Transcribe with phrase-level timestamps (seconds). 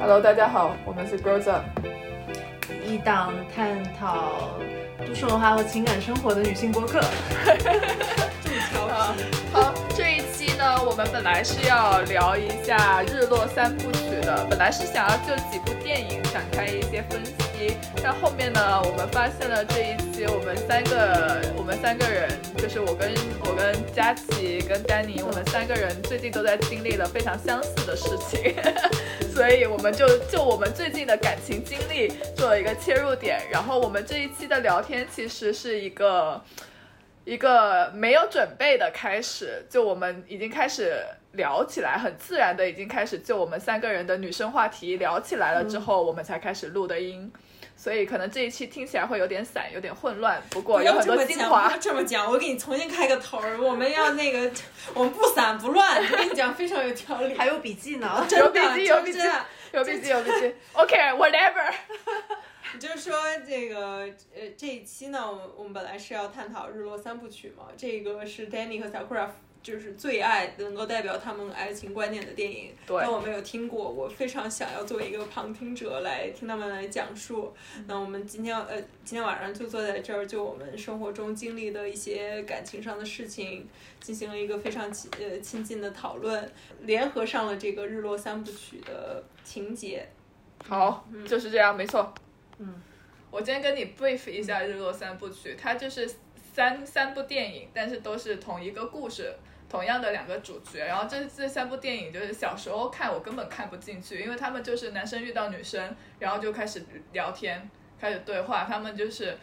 [0.00, 1.62] Hello，大家好，我们是 Girls Up，
[2.86, 4.58] 一档探讨
[5.06, 7.02] 都市文化和情感生活的女性播客。
[8.72, 9.14] 好，
[9.52, 17.76] 好，这一期呢，我们本来是要聊一下日落三部曲的，本来是想要就几部电影展开一些分析。
[18.02, 23.12] 但后面呢，我们发现了这一期我们三个，我们三个人，就是我跟
[23.44, 28.54] 我跟佳琪跟丹尼，我们三个人最近都在经历了非常相似的事情，
[29.40, 36.38] 所以我们就就我们最近的感情经历做了一个切入点，然后我们这一期的聊天其实是一个
[37.24, 47.32] 一个没有准备的开始，就我们已经开始聊起来，很自然的已经开始就我们三个人的女生话题聊起来了之后，我们才开始录的音。
[47.80, 50.38] 所以可能这一期听起来会有点散，有点混乱。
[50.50, 51.66] 不过有很多精华。
[51.66, 53.58] 不要这么讲，我给你重新开个头儿。
[53.58, 54.52] 我们要那个，
[54.92, 55.96] 我们不散不乱。
[55.98, 57.32] 我跟你讲，非常有条理。
[57.32, 59.18] 还有笔记呢，有笔记，有笔记，
[59.72, 60.54] 有笔记，有笔记。
[60.74, 61.72] OK，whatever。
[62.74, 67.68] 你就说这个，呃，这一期呢，我我们本来是要探讨日落三部曲嘛。
[67.78, 69.30] 这个是 Danny 和 Sakura。
[69.62, 77.52] 就是最爱能够代表他们爱情观念的电影，但我没有听过，我非常想要作为一个旁听者来听他们来讲述。
[77.86, 83.68] 那我们今天呃今天晚上就坐在这儿，就我们生活中经历的一些感情上的事情，
[84.00, 90.08] 进行了一个非常亲呃亲近的讨论，联合上了这个日落三部曲的情节。
[90.66, 92.14] 好，就是这样，没错。
[92.58, 92.80] 嗯，
[93.30, 96.10] 我今天跟你 brief 一下日落三部曲，它就是
[96.54, 99.34] 三三部电影，但是都是同一个故事。
[99.70, 108.64] 同样的两个主角，然后这这三部电影就是小时候看我根本看不进去，因为他们就是男生遇到女生，然后就开始聊天，开始对话。
[108.64, 109.38] 他们就是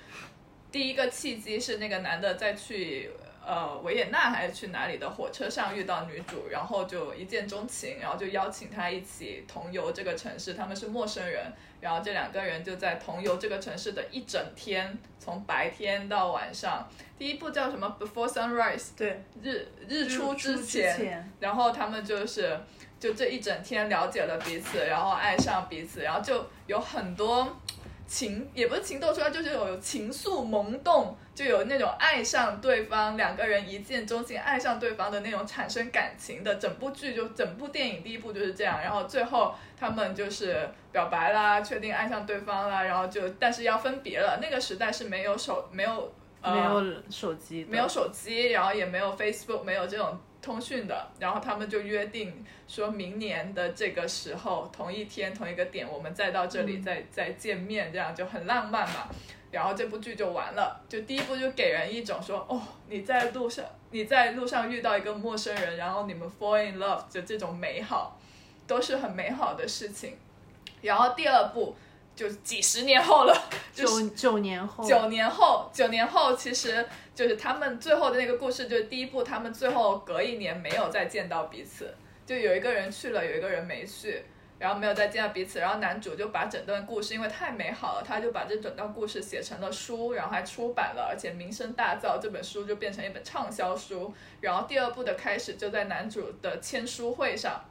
[0.70, 3.10] 第一个契机是那个男的再去
[3.48, 10.54] 呃维也纳还是去哪里的火车上遇到女主，然后就一见钟情，然后就邀请她一起同游这个城市。
[10.54, 16.86] 他们是陌生人，然后这两个人就在同游这个城市的一整天，从白天到晚上。
[17.18, 22.60] 第一部叫什么？Before Sunrise，对，日日出之前，然后他们就是
[23.00, 27.58] 就这一整天了解了彼此，然后爱上彼此，然后就有很多
[28.06, 36.56] 情，也不是情窦初开，就是有情愫萌动，就有那种爱上对方，两个人一见钟情，爱上对方的那种产生感情的。
[36.56, 44.40] 整部剧就整部电影第一部就是这样，然后最后他们就是表白啦，确定爱上对方啦，然后就但是要分别了。
[44.42, 46.12] 那个时代是没有手没有。
[46.40, 51.12] 没有手机，没有手机，然后也没有 Facebook，没有这种通讯的。
[51.20, 59.10] 然后他们就约定，说明年的这个时候，同一天同一个点，我们再到这里再再见面，这样就很浪漫嘛。
[59.52, 68.20] 然后这部剧就完了，就第一部就给人一种说，哦，你在路上，你在路上遇到一个陌生人，然后你们 fall in love，就这种美好，
[68.66, 70.18] 都是很美好的事情。
[70.82, 71.76] 然后第二部。
[72.18, 81.94] 就几十年后了， 九九年后，九年后，九年后，其实就是他们最后的那个故事，就是第一部，他们最后隔一年没有再见到彼此，
[82.26, 84.26] 就有一个人去了，有一个人没去，
[84.60, 94.14] 然后没有再见到彼此，然后男主就把整段故事，因为太美好了，他就把这整段故事写成了书，然后还出版了，而且名声大噪，这本书就变成一本畅销书。
[94.42, 97.64] 然后第二部的开始就在男主的签书会上。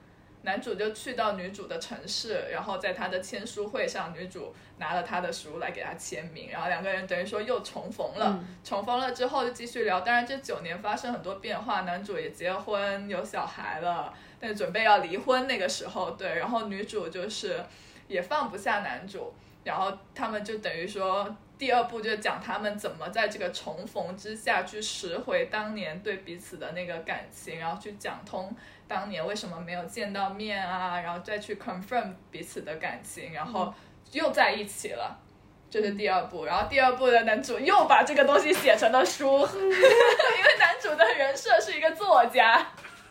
[0.43, 8.39] 男主就去到女主的城市，然后在他的签书会上，女主拿了他的书来给他签名，然后两个人等于说又重逢了。
[8.63, 14.15] 重逢了之后就继续聊，当然这九年发生很多变化，男主也结婚有小孩了，
[14.47, 17.61] 但准备要离婚那个时候，对，然后女主就是
[18.07, 19.35] 也放不下男主，
[19.65, 28.55] 然后他们就等于说第二部就讲他们怎么在这个重逢之下去拾回当年对彼此的那个感情，然后去讲通。
[28.87, 31.01] 当年为什么没有见到面啊？
[31.01, 33.75] 然后再去 confirm 彼此的感情，然后
[34.13, 35.19] 又在一起了，
[35.69, 36.45] 这是第二部。
[36.45, 42.65] 然后第二部的男主又把这个东西写成了书， 因为男主的人设是一个作家，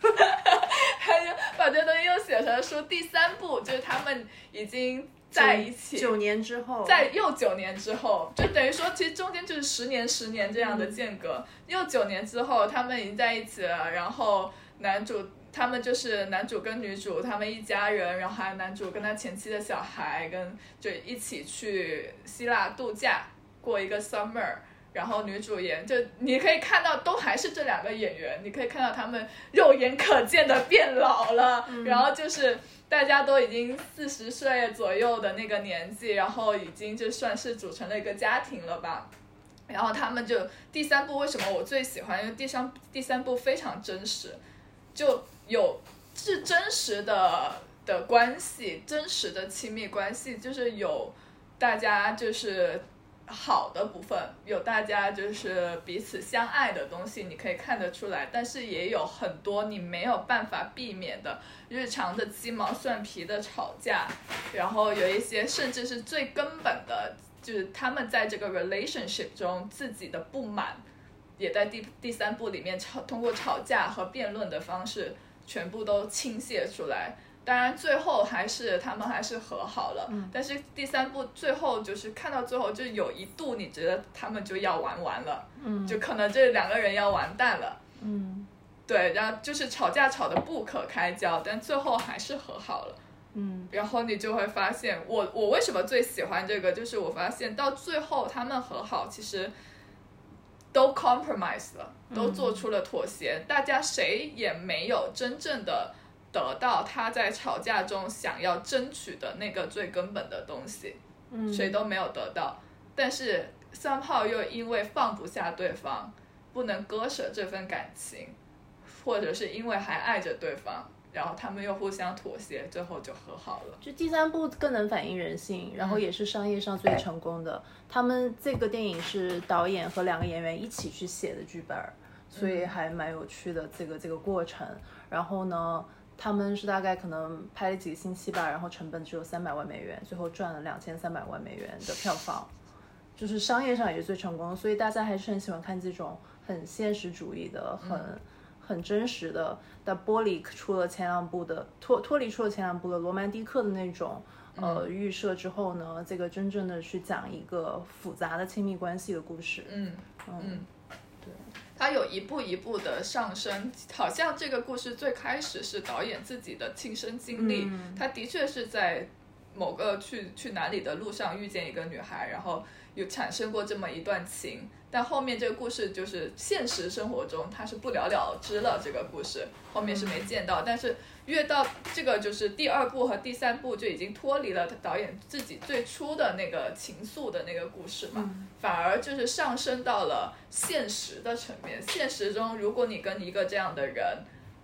[1.66, 2.80] 把这东西又写成了书。
[2.82, 11.44] 第三部就是他们已经在一起九年之后，在又九年之后，就等于说其实中间就是十年十年这样的间隔。
[11.66, 15.28] 又九年之后，他们已经在一起了，然后男主。
[15.52, 23.22] 他们就是男主跟女主，他们一家人，然后还有男主跟他前妻的小孩，跟就一起去希腊度假
[23.62, 24.56] 过一个 summer，
[24.96, 32.58] 然后女主演就你可以看到都还是这两个演员，你可以看到他们肉眼可见的变老了，然后就是
[32.88, 39.10] 大家都已经四十岁左右的那个年纪，然后已经就算是组成了一个家庭了吧，
[39.66, 42.22] 然后他们就第三部为什么我最喜欢？
[42.22, 44.34] 因为第三第三部非常真实，
[44.94, 45.22] 就。
[45.48, 45.80] 有
[46.12, 47.54] 是真实的
[47.84, 51.14] 的关系，真实的亲密关系，就是有
[51.56, 52.82] 大家就是
[53.26, 58.28] 好的部分，有大家就是彼此相爱的东西，你可以看得出来。
[58.32, 64.06] 但是也有很多你没有办法避免的日常的鸡毛蒜皮的吵架，
[64.52, 70.76] 然后有一些甚至是最根本的，就是他们在这个 relationship 中自己的不满，
[71.36, 75.14] 也在第第三部里面吵通过吵架和辩论的方式
[75.46, 77.16] 全部都倾泻出来。
[77.46, 80.08] 当然，最后还是他们还是和好了。
[80.10, 87.80] 嗯但是第三部最后就是看到最后，就有一度你觉得他们就要玩完了，嗯就可能这两个人要完蛋了。
[88.02, 88.44] 嗯
[88.84, 92.94] 对，然后就是吵架吵得不可开交，但最后还是和好了。
[93.34, 99.48] 嗯然后你就会发现，我我为什么最喜欢这个，就是我发现到最后他们和好，其实
[100.72, 105.94] 都 compromise 了，都做出了妥协，大家谁也没有真正的
[106.36, 110.94] 得到他在吵架中想要争取的那个最根本的东西，
[111.30, 112.60] 嗯，谁都没有得到。
[112.94, 116.12] 但是三炮又因为放不下对方，
[116.52, 118.28] 不能割舍这份感情，
[119.02, 123.78] 或者是因为还爱着对方，然后他们又互相妥协，最后就和好了。
[123.80, 127.62] 就第三部更能反映人性，然后也是商业上最成功的。
[127.88, 131.78] 他们这个电影是导演和两个演员一起去写的剧本，
[132.28, 134.66] 所以还蛮有趣的这个这个过程。
[135.08, 135.84] 然后呢，
[136.16, 142.46] 他们是大概可能拍了几个星期吧，然后成本只有三百万美元，最后赚了两千三百万美元的票房，
[143.16, 144.56] 就是商业上也是最成功的。
[144.56, 148.00] 所以大家还是很喜欢看这种很现实主义的、很。
[148.68, 154.20] 很真实的，但玻璃出了前两部的脱脱离出了前两部的罗曼蒂克的那种
[154.56, 159.62] 呃预设之后呢，这个真正的去讲一个复杂的亲密关系的故事。
[159.70, 159.92] 嗯
[160.26, 160.66] 嗯嗯，
[161.24, 161.32] 对，
[161.78, 167.94] 它有一步一步的上升，好像这个故事最开始是导演自己的亲身经历，嗯。
[167.98, 169.06] 他的确是在
[169.54, 172.64] 某个去去哪里的路上遇见一个女孩，然后
[172.96, 180.96] 有产生过这么一段情，但后面这个故事就是现实生活中他是不了了之了，这个故事后面是没见到，但是
[181.26, 188.28] 越到这个就是第二部和第三部就已经脱离了导演自己最初的那个情愫的那个故事嘛，
[188.60, 191.80] 反而就是上升到了现实的层面。
[191.86, 194.04] 现实中，如果你跟一个这样的人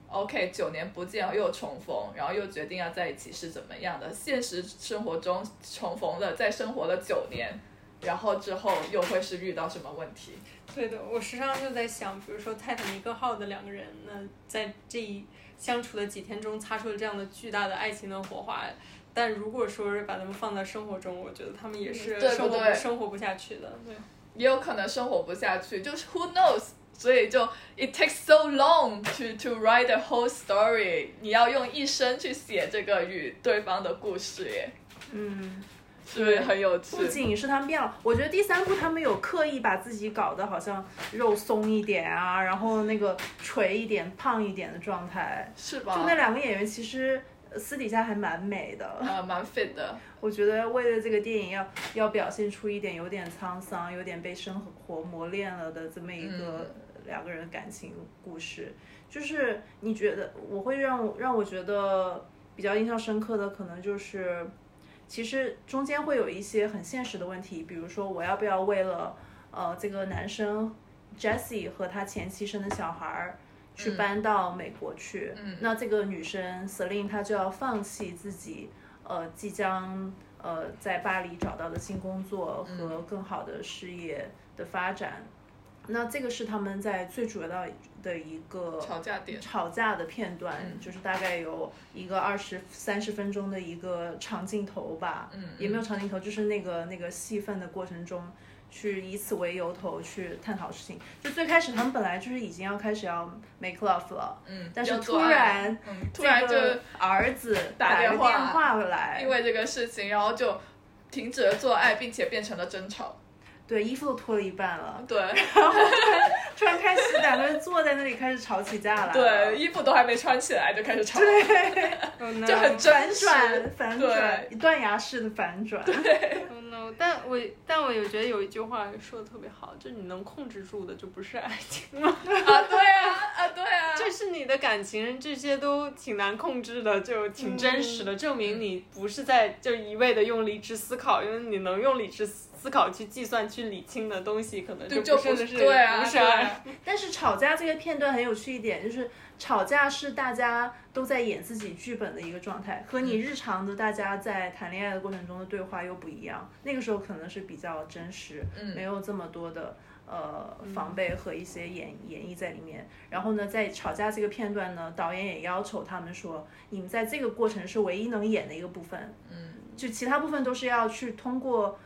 [0.09, 4.13] ，OK，九年不见又重逢，然后又决定要在一起是怎么样的？
[4.13, 7.59] 现实生活中重逢了，再生活了九年，
[8.03, 10.33] 然后之后又会是遇到什么问题？
[10.75, 14.13] 对的，我时常就在想，比如说泰坦尼克号的两个人，那
[14.49, 15.25] 在这一
[15.59, 18.65] 相处的几天中擦出了这样的巨大的爱情的火花。
[19.15, 23.79] 但如果说是把他们放在生活中，我觉得他们也是嗯对生活对生活不下去的。
[23.85, 23.95] 对，
[24.35, 26.63] 也有可能生活不下去，就是 Who knows？
[26.95, 27.45] 所以就
[27.77, 31.09] It takes so long to to write the whole story。
[31.21, 34.71] 你要用一生去写这个与对方的故事耶，
[35.11, 35.63] 嗯，
[36.13, 37.05] 是不是很有趣不？
[37.07, 45.51] 仅是他们变了，我觉得第三部他们有刻意把自己搞得好像肉松一点啊，然后那个垂一点、胖一点的状态。
[45.57, 45.97] 是吧？
[45.97, 48.99] 就那两个演员其实呃私底下还蛮美的。
[49.01, 56.75] 呃蛮 fit 的，我觉得为了这个电影要要表现出一点有点沧桑、有点被生活磨练了的这么一个
[57.07, 58.75] 两个人感情故事，
[59.09, 64.47] 就是你觉得我会让我让我觉得比较印象深刻的，可能就是
[65.13, 69.15] 其实中间会有一些很现实的问题，比如说我要不要为了
[69.51, 70.75] 呃这个男生
[71.19, 73.39] Jesse 和他前妻生的小孩儿。
[73.75, 78.69] 去搬到美国去，嗯那这个女生 Celine 她就要放弃自己
[79.03, 85.25] 呃即将呃在巴黎找到的新工作和更好的事业的发展。
[85.89, 87.69] 那这个是他们在最主要的
[88.03, 89.41] 的一个吵架点。
[89.41, 98.23] 吵架的片段，嗯就是大概有一个二十三十分钟的一个长镜头吧，嗯也没有长镜头，就是那个那个戏份的过程中。
[98.75, 106.57] 去以此为由头去探讨事情，就最开始他们本来就是已经要开始要 make love 了，嗯，但是突然嗯，突然就
[106.99, 110.59] 儿子打电话电电话来，因为这个事情，然后就
[111.11, 113.15] 停止了做爱，并且变成了争吵。
[113.67, 115.73] 对衣服都脱了一半了，对然后
[116.57, 121.19] 突然开始两个人坐在那里开始吵起架来了，对，衣服都还没穿起来就开始吵，
[122.19, 126.93] 对就很真反实转反转，断崖式的反转，Oh no！
[126.99, 146.25] 但我但我有觉得有一句话说的特别好，就你能控制住的就不是爱情了，啊，对啊，啊，对啊， 就是你的感情这些都挺难控制的，就挺真实的，证明你不是在就一味的用理智思考，因为你能用理智思考去计算去理清的东西，可能就就不不是的是对啊，不是爱。
[146.65, 156.51] 对啊， 但是吵架这个片段很有趣一点，就是吵架是大家都在演自己剧本的一个状态，和你日常的大家在谈恋爱的过程中的对话又不一样。
[156.63, 159.77] 那个时候可能是比较真实，嗯没有这么多的
[160.07, 162.89] 呃防备和一些演演绎在里面。
[163.11, 171.79] 然后呢，在吵架这个片段呢，导演也要求他们说，你们在这个过程是唯一能演的一个部分，嗯就其他部分都是要去通过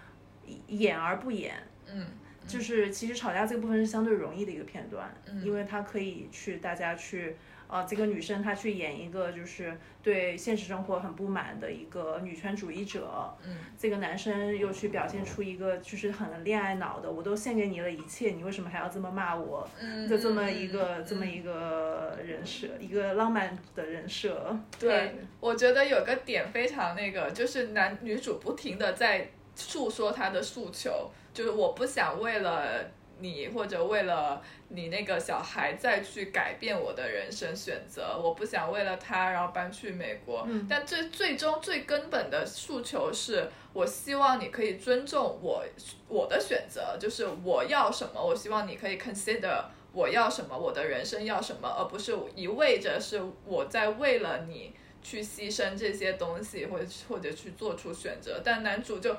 [0.68, 1.54] 演而不演。
[1.92, 2.06] 嗯
[2.46, 7.34] 就是其实吵架这个部分是相对容易的一个片段，嗯因为他可以去大家去，
[7.66, 19.68] 呃，这个女生她去演一个就是对现实生活很不满的一个女权主义者，嗯，这个男生又去表现出一个就是很恋爱脑的，我都献给你了一切，你为什么还要这么骂我？
[19.80, 24.56] 嗯，的这么一个嗯这么一个人设，一个浪漫的人设。
[24.78, 40.44] 对，我觉得有个点非常那个，就是男女主不停的在诉说他的诉求，就是我不想为了你或者为了你那个小孩再去改变我的人生选择，我不想为了他然后搬去美国。
[40.46, 45.64] 嗯但最最终最根本的诉求是我希望你可以尊重我
[46.08, 58.42] 我的选择，就是我要什么，我希望你可以 consider 我要什么，我的人生要什么，而不是一味着是我在为了你去牺牲这些东西，或者或者去做出选择。
[58.44, 59.16] 但男主就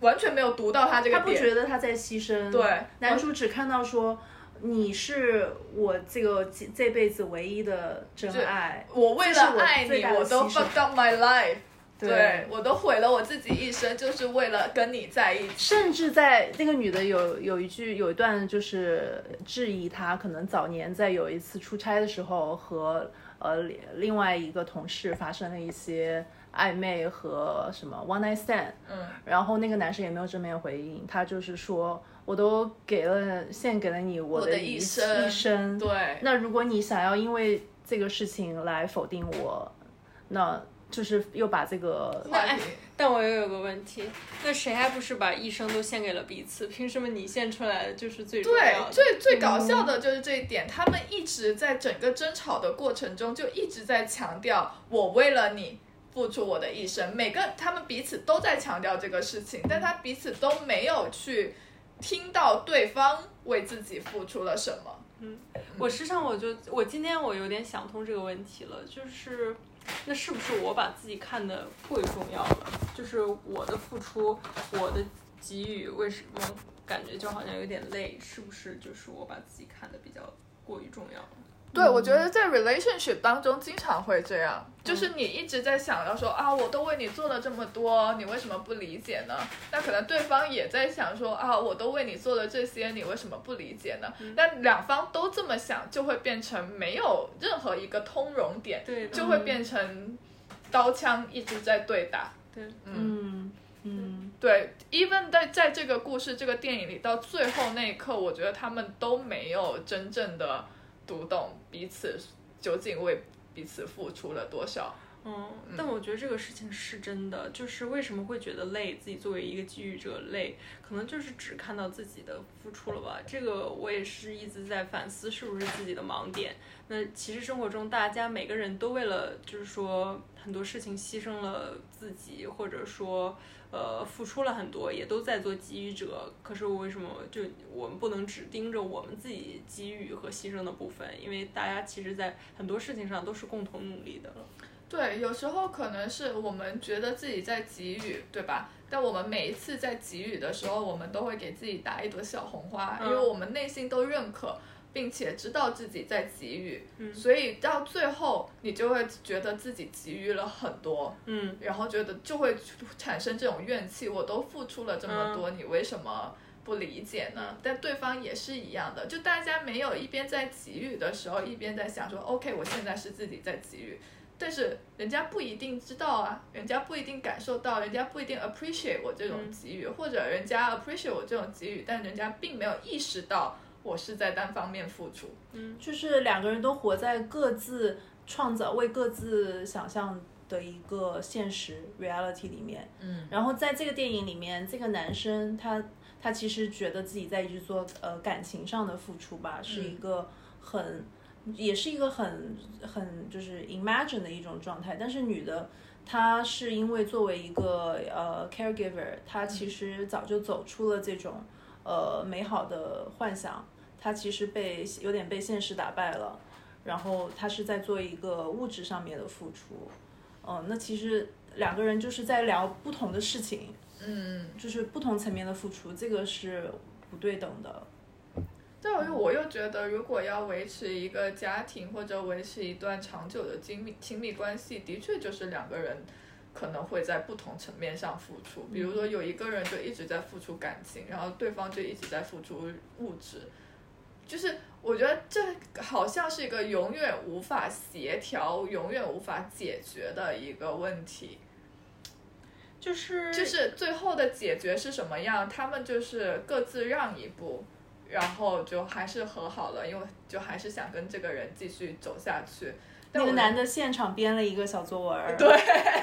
[0.00, 2.62] 完全没有读到他这个他不，觉得他在牺牲，对
[2.98, 4.20] 男主只看到说。
[4.62, 11.56] 你是我这个这这辈子唯一的真爱，我为了爱你，我都 fucked up my life。
[11.98, 15.54] 对对我都毁了我自己一生，就是为了跟你在一起。
[15.56, 26.22] 甚至在那个女的有有一句有一段就是质疑他，可能早年在有一次出差的时候和呃另另外一个同事发生了一些
[26.54, 39.70] 暧昧和什么 one night stand，嗯，然后那个男生也没有正面回应，他就是说我都给了献给了你我我的一一生一生，对，那如果你想要因为这个事情来否定我，
[40.28, 42.62] 那就是又把这个话题。
[42.96, 44.04] 但我又有个问题，
[44.44, 46.66] 那谁还不是把一生都献给了彼此？
[46.66, 48.92] 凭什么你献出来的就是最重对要，的？
[48.92, 55.78] 最最搞笑的就是这一点，他们一直在整个争吵的过程中，就一直在强调我为了你
[56.12, 57.14] 付出我的一生。
[57.14, 61.54] 每个他们彼此都在强调这个事情，但他彼此都没有去
[62.00, 64.96] 听到对方为自己付出了什么。
[65.22, 65.38] 嗯
[65.78, 69.54] 我时常我就我今天我有点想通这个问题了，就是
[70.06, 72.70] 那是不是我把自己看得过于重要了？
[72.94, 74.38] 就是我的付出，
[74.72, 75.04] 我的
[75.40, 76.40] 给予，为什么
[76.86, 78.18] 感觉就好像有点累？
[78.18, 80.22] 是不是就是我把自己看得比较
[80.64, 81.28] 过于重要了？
[81.72, 89.36] 对，我觉得在 relationship 当中经常会这样，就是你一直在想要说啊，我都为你做了这么多，你为什么不理解呢？
[89.70, 94.12] 那可能对方也在想说啊，我都为你做了这些，你为什么不理解呢？
[94.34, 99.14] 但两方都这么想，就会变成没有任何一个通融点，对的。
[99.14, 100.18] 就会变成
[100.72, 102.32] 刀枪一直在对打。
[102.52, 103.52] 对，嗯。
[103.84, 104.32] 嗯。
[104.40, 110.64] 对，even 在在这个故事这个电影里，到最后那一刻，我觉得他们都没有真正的
[111.10, 112.16] 读懂彼此
[112.60, 113.20] 究竟为
[113.52, 114.94] 彼此付出了多少。
[115.24, 123.20] 嗯，但我觉得这个事情是真的，就是为什么会觉得累，自己作为一个给予者累，可能就是只看到自己的付出了吧。
[123.26, 126.54] 这个我也是一直在反思，是不是自己的盲点。
[126.86, 133.36] 那其实生活中大家每个人都为了就是说很多事情牺牲了自己，或者说
[133.70, 136.32] 呃付出了很多，也都在做给予者。
[136.42, 141.08] 可是为什么就我们不能只盯着我们自己给予和牺牲的部分？
[141.22, 144.32] 因为大家其实在很多事情上都是共同努力的。
[144.88, 148.68] 对，有时候可能是我们觉得自己在给予，对吧？
[148.90, 154.58] 但我们每一次在给予的时候，我们都会给自己打一朵小红花，因为嗯我们内心都认可，
[154.92, 161.56] 并且知道自己在给予，嗯所以到最后你就会觉得自己给予了很多，嗯。
[161.60, 162.56] 然后觉得就会
[162.98, 167.56] 产生这种怨气，我都付出了这么多，你为什么不理解呢？
[167.62, 174.00] 但对方也是一样的，就大家没有一边在给予的时候，一边在想说，OK，我现在是自己在给予。
[174.36, 185.28] 但是人家不一定知道啊，人家不一定感受到，人家不一定 appreciate 我这种给予，或者人家 appreciate 我这种给予，但人家并没有意识到我是在单方面付出。
[185.52, 192.88] 嗯就是两个人都活在各自创造、为各自想象的一个现实 reality 里面。
[193.00, 195.82] 嗯，然后在这个电影里面，这个男生他
[196.20, 200.28] 他其实觉得自己在一直做呃感情上的付出吧，是一个
[200.60, 201.04] 很
[201.54, 204.96] 也是一个很很就是 imagine 的一种状态。
[205.00, 205.70] 但是女的
[206.04, 211.42] 她是因为作为一个呃 caregiver，她其实早就走出了这种
[211.84, 213.66] 呃美好的幻想，
[214.00, 216.38] 他其实被有点被现实打败了。
[216.82, 219.90] 然后他是在做一个物质上面的付出，
[220.46, 226.70] 嗯，那其实两个人就是在聊不同的事情，嗯，就是不同层面的付出，这个是
[227.10, 227.86] 不对等的。
[228.80, 235.98] 但我又我又觉得，如果要维持一个家庭或者维持一段长久的亲密亲密关系，的确就是两个人
[236.52, 238.62] 可能会在不同层面上付出。
[238.72, 243.42] 比如说有一个人就一直在付出感情，然后对方就一直在付出物质，
[244.26, 245.40] 就是我觉得这
[245.80, 251.38] 好像是一个永远无法协调、永远无法解决的一个问题。
[252.80, 255.46] 就是就是最后的解决是什么样？
[255.48, 257.62] 他们就是各自让一步，
[258.08, 262.72] 然后就还是和好了，因为就还是想跟这个人继续走下去。
[263.12, 265.48] 那个男的现场编了一个小作文儿，对，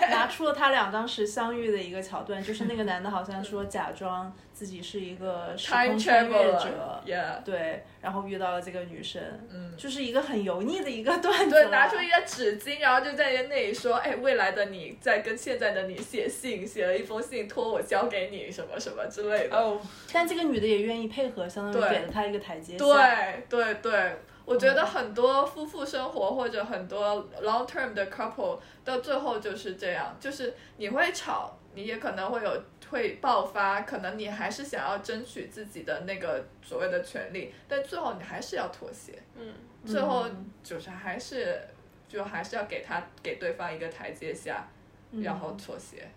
[0.09, 19.55] 拿出了他俩当时相遇的一个桥段，就是那个男的好像说假装自己是一个时空穿越者，yeah，对，然后遇到了这个女生，嗯，就是一个很油腻的一个段子对，拿出一个纸巾，然后就在那里说，哎，未来的你在跟现在的你写信，写了一封信托我交给你，什么什么之类的。
[19.55, 19.79] 哦，
[20.11, 22.83] 但这个女的也愿意配合，相当于给了他一个台阶下。
[22.83, 24.17] 对对对，
[24.47, 39.53] 我觉得很多夫妇生活或者很多 long term 的 couple 到最后就是这样，就是你会吵，你也可能会有会爆发，可能你还是想要争取自己的那个所谓的权利，但最后你还是要妥协，嗯，
[39.85, 40.25] 最后
[40.63, 41.59] 就是还是
[42.07, 44.65] 就还是要给他给对方一个台阶下，
[45.21, 46.09] 然后妥协。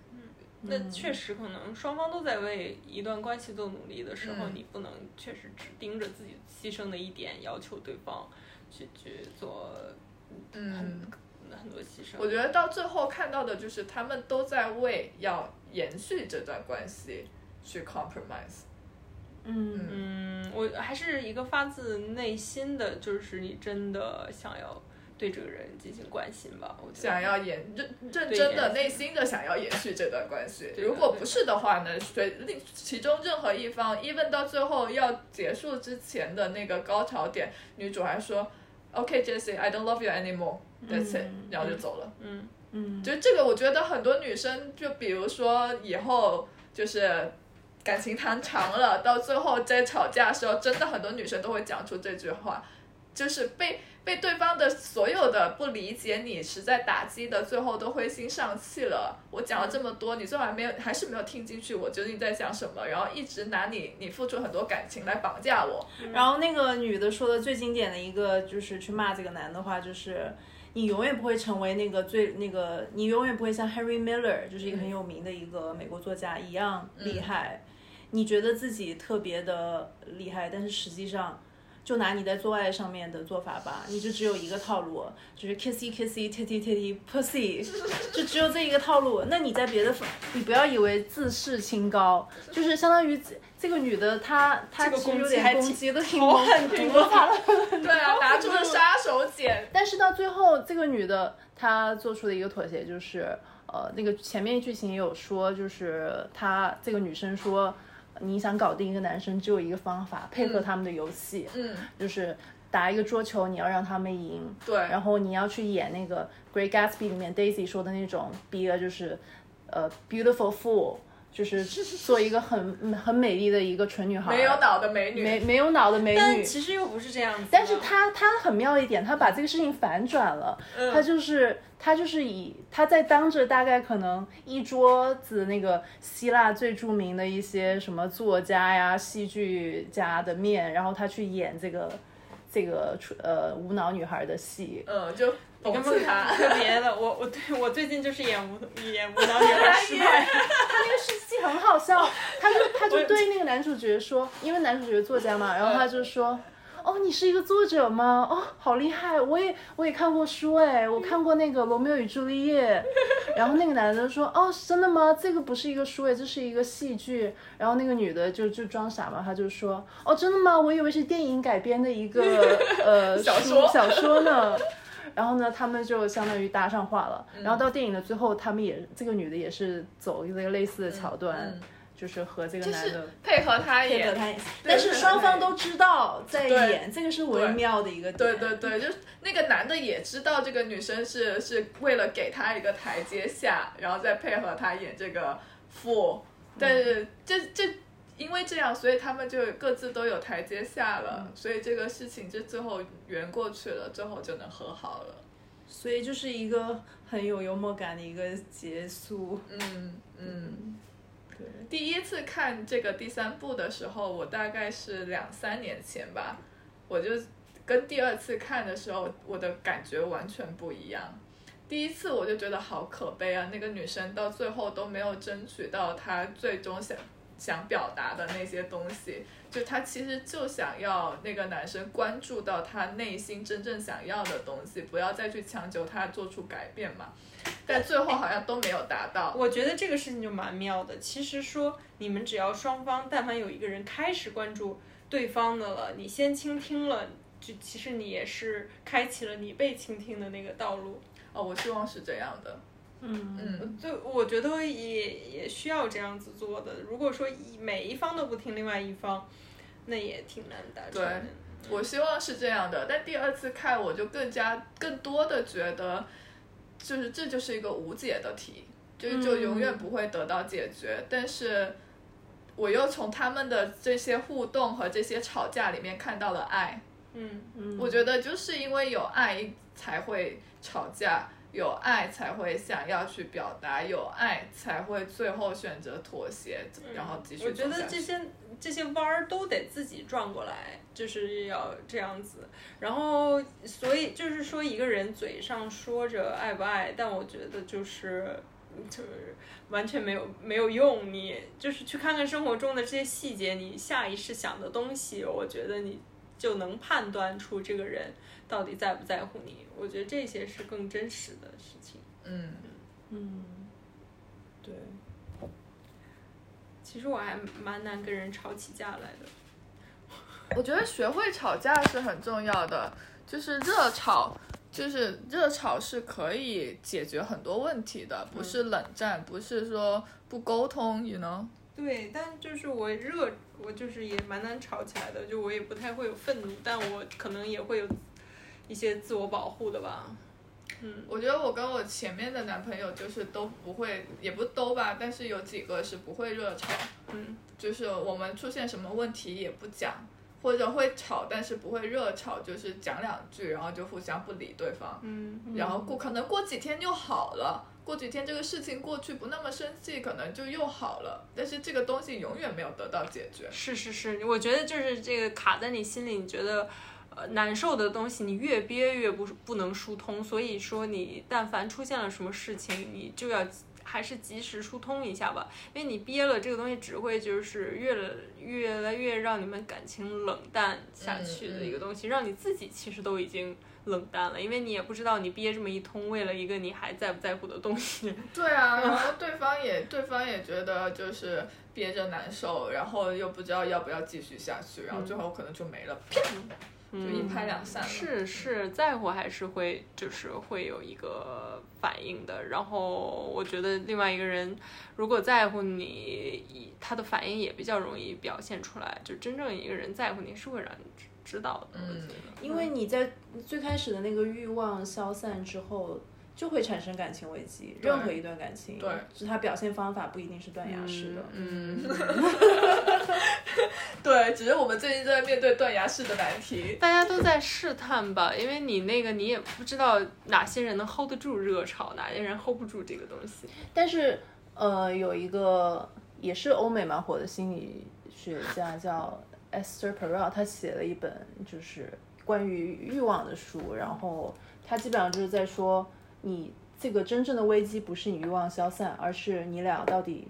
[0.62, 8.28] 那确实可能双方都在为一段关系做努力的时候，嗯你不能确实只盯着自己牺牲的一点要求对方
[8.70, 9.70] 去去做
[10.52, 10.72] 嗯。
[10.72, 11.10] 很
[11.58, 12.16] 很多牺牲。
[12.18, 17.26] 我觉得到最后看到的就是他们都在为要延续这段关系
[17.64, 18.66] 去 compromise。
[19.42, 24.80] 嗯嗯，我还是一个发自内心的，就是你真的想要
[25.20, 26.74] 对这个人进行关心吧。
[26.80, 30.72] 我想要延认认真的、内心的想要延续这段关系。
[30.78, 38.50] 如果不是的话呢，随另其中任何一方，even 到最后要结束之前的那个高潮点，女主还说
[38.92, 42.10] ，OK Jesse，I don't love you anymore，that's it，、嗯然后就走了。
[42.20, 47.30] 嗯嗯，就这个，我觉得很多女生，就比如说以后就是
[47.84, 52.64] 感情谈长了，到最后在吵架的时候，真的很多女生都会讲出这句话，
[53.14, 59.18] 就是被被对方的所有的不理解你，实在打击的，最后都灰心丧气了。
[59.30, 65.86] 我讲了这么多，你最后还没有，还是没有听进去我究竟在讲什么，然后一直拿你你付出很多感情来绑架我。
[66.12, 70.34] 然后那个女的说的最经典的一个就是去骂这个男的话，就是
[70.72, 77.62] 你永远不会成为那个最那个，你永远不会像 Henry Miller，就是一个很有名的一个美国作家一样厉害。
[78.12, 81.40] 你觉得自己特别的厉害，但是实际上。
[81.84, 87.66] 就拿你在做爱上面的做法吧，你就只有一个套路，就是 kissy kissy titty titty pussy，
[88.12, 89.24] 就只有这一个套路。
[89.28, 89.92] 那你在别的，
[90.34, 97.38] 你不要以为自视清高，就是相当于这这个女的她她这个其实有攻击还攻击的挺好猛狠毒挺可怕的。
[97.82, 99.50] 对啊，拿出了杀手锏。
[99.72, 107.74] 但是到最后，这个女的她做出的一个妥协就是，呃，那个前面剧情也有说，就是她这个女生说，
[108.18, 112.36] 你想搞定一个男生，只有一个方法，配合他们的游戏，嗯，就是
[112.70, 119.18] 打一个桌球，你要让他们赢，对，然后你要去演那个《Great Gatsby》里面 Daisy 说的那种 be a 就是
[119.68, 120.96] 呃 beautiful fool，
[121.32, 121.64] 就是
[121.96, 125.22] 做一个很很美丽的一个纯女孩，没有脑的美女。
[125.22, 126.42] 没没有脑的美女但女。
[126.44, 127.44] 其实又不是这样子。
[127.50, 141.90] 但是她她很妙一点，她把这个事情反转了，嗯她就是她就是以她在当着大概可能一桌子那个希腊最著名的一些什么作家呀、戏剧家的面，然后她去演这个
[142.52, 146.32] 这个呃无脑女孩的戏，嗯，就讽刺他。
[146.34, 152.08] 特别的，我我对我最近就是演无演无脑女孩失败， 他那个戏很好笑，
[152.40, 156.38] 他就他就对那个男主角说，因为男主角作家嘛，然后他就说。
[156.82, 158.26] 哦，你是一个作者吗？
[158.30, 159.20] 哦，好厉害！
[159.20, 162.82] 我也我也看过书哎，我看过那个《罗密欧与朱丽叶》。
[163.36, 165.14] 然后那个男的说：“哦，真的吗？
[165.20, 170.58] 这个不是一个书哎，这是一个戏剧。”然后那个女的就就装傻嘛，她就说：“哦，真的吗？
[170.58, 172.22] 我以为是电影改编的一个
[172.82, 174.56] 呃 小说小说呢。”
[175.14, 177.26] 然后呢，他们就相当于搭上话了。
[177.42, 181.60] 然后到电影的最后，他们也这个女的也是走一个类似的桥段，嗯
[181.96, 188.16] 就是和这个就是男的配合他配合演，他演，但是双方都知道在演，这个是微妙的一个点。
[188.16, 195.38] 对对对，就是那个男的也知道这个女生是是为了给他一个台阶下，然后再配合他演这个
[195.70, 196.22] fool，
[196.58, 197.68] 但是这这
[198.20, 202.78] 因为这样，所以他们就各自都有台阶下了，所以这个事情就最后
[203.08, 205.14] 圆过去了，最后就能和好了。
[205.66, 206.78] 所以就是一个
[207.08, 209.40] 很有幽默感的一个结束。
[209.48, 210.78] 嗯嗯。
[211.30, 216.36] 对，第一次看这个第三部的时候，我大概是两三年前吧，
[216.88, 217.10] 我就
[217.64, 221.18] 跟第二次看的时候，我的感觉完全不一样。
[221.66, 226.98] 第一次我就觉得好可悲啊，那个女生到最后都没有争取到她最终想
[227.40, 237.14] 想表达的那些东西，就他其实就想要那个男生关注到他内心真正想要的东西，不要再去强求他做出改变嘛。
[237.66, 239.34] 但最后好像都没有达到。
[239.34, 240.98] 我觉得这个事情就蛮妙的。
[240.98, 247.08] 其实说你们只要双方但凡有一个人开始关注对方的了，你先倾听了，
[247.40, 251.00] 就其实你也是开启了你被倾听的那个道路。
[251.32, 252.60] 哦，我希望是这样的。
[253.02, 256.72] 嗯嗯，就我觉得也也需要这样子做的。
[256.88, 259.26] 如果说一每一方都不听另外一方，
[259.86, 261.22] 那也挺难达成的。
[261.68, 266.04] 我希望是这样的，但第二次看我就更加更多的觉得，
[266.78, 268.64] 就是这就是一个无解的题，
[268.98, 271.04] 就就永远不会得到解决。
[271.08, 271.76] 但是
[272.56, 276.80] 我又从他们的这些互动和这些吵架里面看到了爱。
[277.12, 286.60] 嗯嗯，我觉得就是因为有爱才会吵架，有爱才会想要去表达，有爱才会最后选择妥协，
[286.94, 287.66] 然后继续我觉。
[287.66, 288.20] 得这些
[288.60, 292.48] 这些弯儿都得自己转过来，就是要这样子。
[292.78, 298.38] 然后，所以就是说，一个人嘴上说着爱不爱，但我觉得就是
[298.88, 299.34] 就是
[299.70, 301.12] 完全没有没有用。
[301.12, 306.00] 你就是去看看生活中的这些细节，你下意识想的东西，我觉得你
[306.38, 308.12] 就能判断出这个人
[308.50, 309.64] 到底在不在乎你。
[309.78, 312.00] 我觉得这些是更真实的事情。
[312.24, 312.52] 嗯，
[313.08, 313.44] 嗯，
[314.62, 314.74] 对，
[316.82, 319.26] 其实我还蛮难跟人吵起架来的。
[320.56, 322.92] 我觉得学会吵架是很重要的，
[323.26, 324.36] 就是热吵，
[324.70, 331.46] 就是热吵是可以解决很多问题的，不是冷战，不是说不沟通，you know。
[331.76, 333.30] 对，但就是我热，
[333.62, 337.88] 我就是也蛮难吵起来的，就我也不太会有愤怒，但我可能也会有
[338.70, 340.06] 一些自我保护的吧。
[340.82, 346.72] 嗯，我觉得我跟我前面的男朋友就是都不会，也不都吧，但是有几个是不会热吵，
[347.12, 349.92] 嗯，就是我们出现什么问题也不讲，
[350.40, 363.46] 或者会吵，但是不会热吵，就是讲两句，然后就互相不理对方，嗯，然后过可能过几天就好了，过几天这个事情过去不那么生气，可能就又好了，但是这个东西永远没有得到解决。
[363.50, 366.68] 是是是，我觉得就是这个卡在你心里，你觉得呃
[367.28, 373.46] 难受的东西，你越憋越不不能疏通，所以说你但凡出现了什么事情，你就要。
[373.82, 383.56] 还是及时疏通一下吧，因为你憋了这个东西，只会就是越来越来越让你们感情冷淡下去的一个东西，让你自己其实都已经
[383.86, 388.14] 冷淡了，因为你也不知道你憋这么一通，为了一个你还在不在乎的东西。
[388.32, 396.20] 对啊，然后对方也对方也觉得就是憋着难受，然后又不知道要不要继续下去，然后最后可能就没了，啪
[396.92, 397.88] 就一拍两散了。
[397.88, 402.48] 是是，在乎还是会就是会有一个反应的。
[402.48, 404.56] 然后我觉得另外一个人
[404.96, 409.00] 如果在乎你，他的反应也比较容易表现出来。
[409.04, 411.80] 就真正一个人在乎你是会让你知知道的。
[411.80, 413.12] 我觉得因为你在
[413.46, 416.00] 最开始的那个欲望消散之后，
[416.34, 417.76] 就会产生感情危机。
[417.80, 421.24] 任何一段感情，对，就它表现方法不一定是断崖式的。
[421.34, 421.84] 嗯，
[424.04, 426.76] 对，只是我们最近在面对断崖式的难题。
[426.80, 433.46] 大家都在试探吧，因为你那个你也不知道哪些人能 hold 得住热潮，哪些人 hold 不住这个东西。
[433.74, 434.18] 但是，
[434.54, 435.88] 呃，有一个
[436.20, 441.92] 也是欧美蛮火的心理学家叫 Esther Perel，他写了一本就是
[442.24, 444.34] 关于欲望的书，然后
[444.66, 445.86] 他基本上就是在说，
[446.22, 450.26] 你这个真正的危机不是你欲望消散，而是你俩到底